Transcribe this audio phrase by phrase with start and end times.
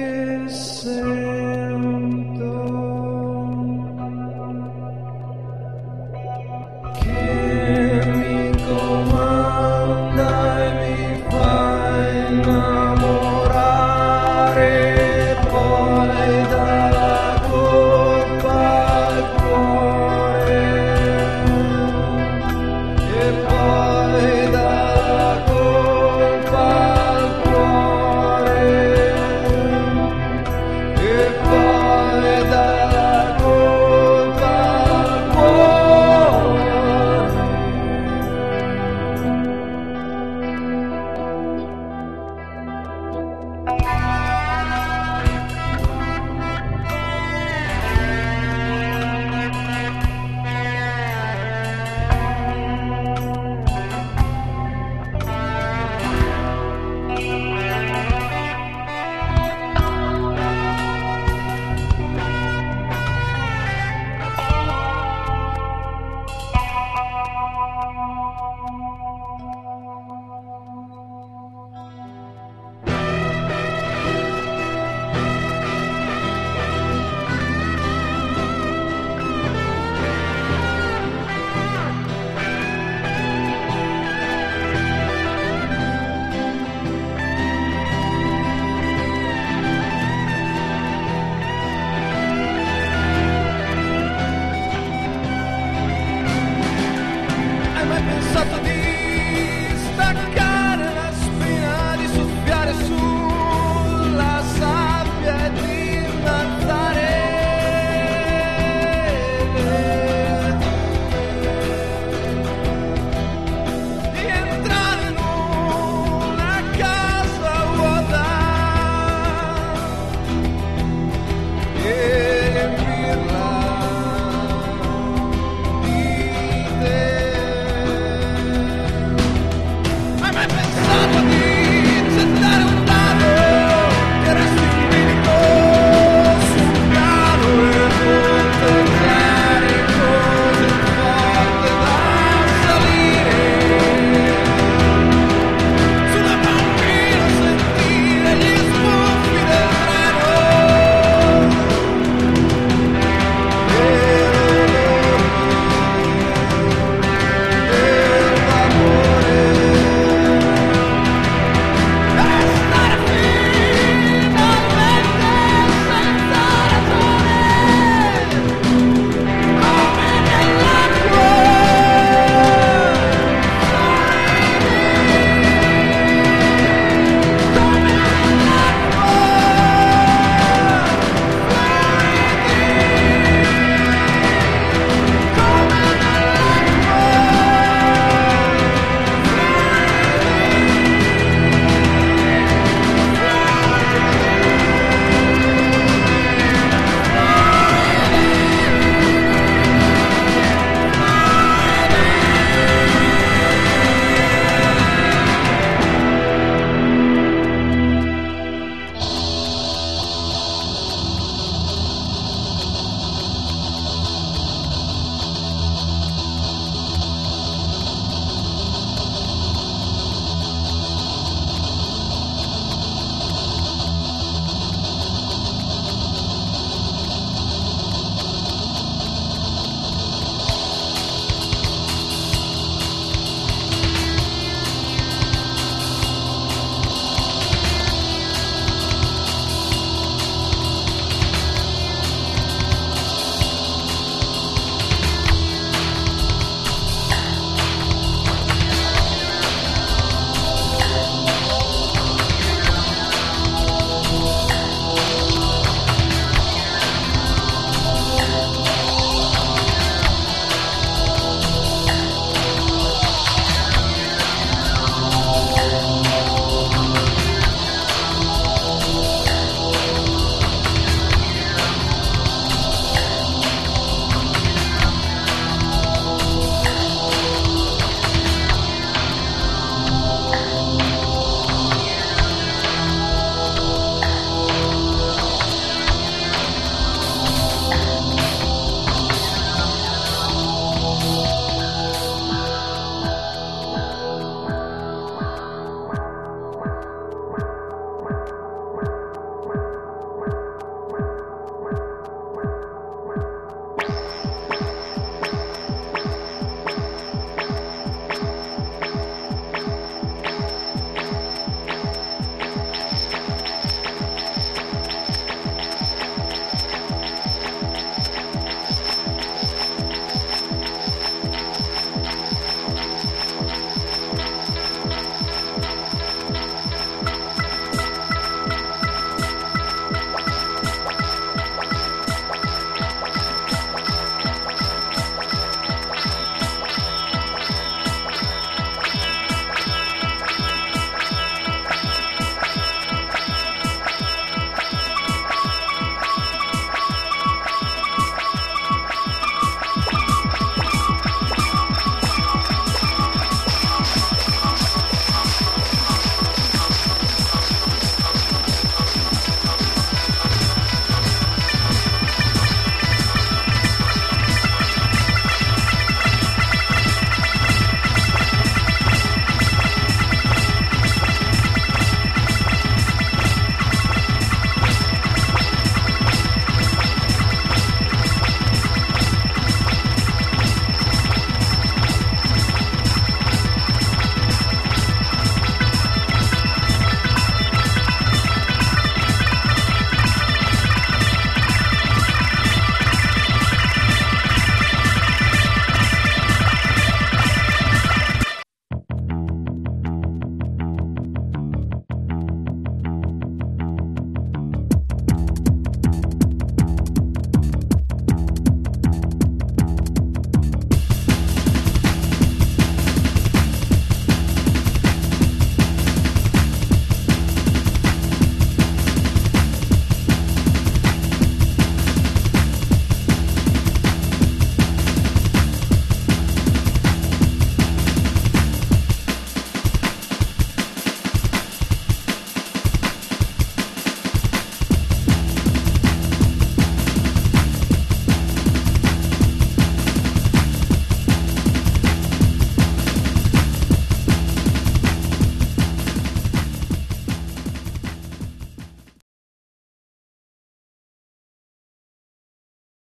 [0.00, 0.29] sente
[121.82, 122.19] Yeah.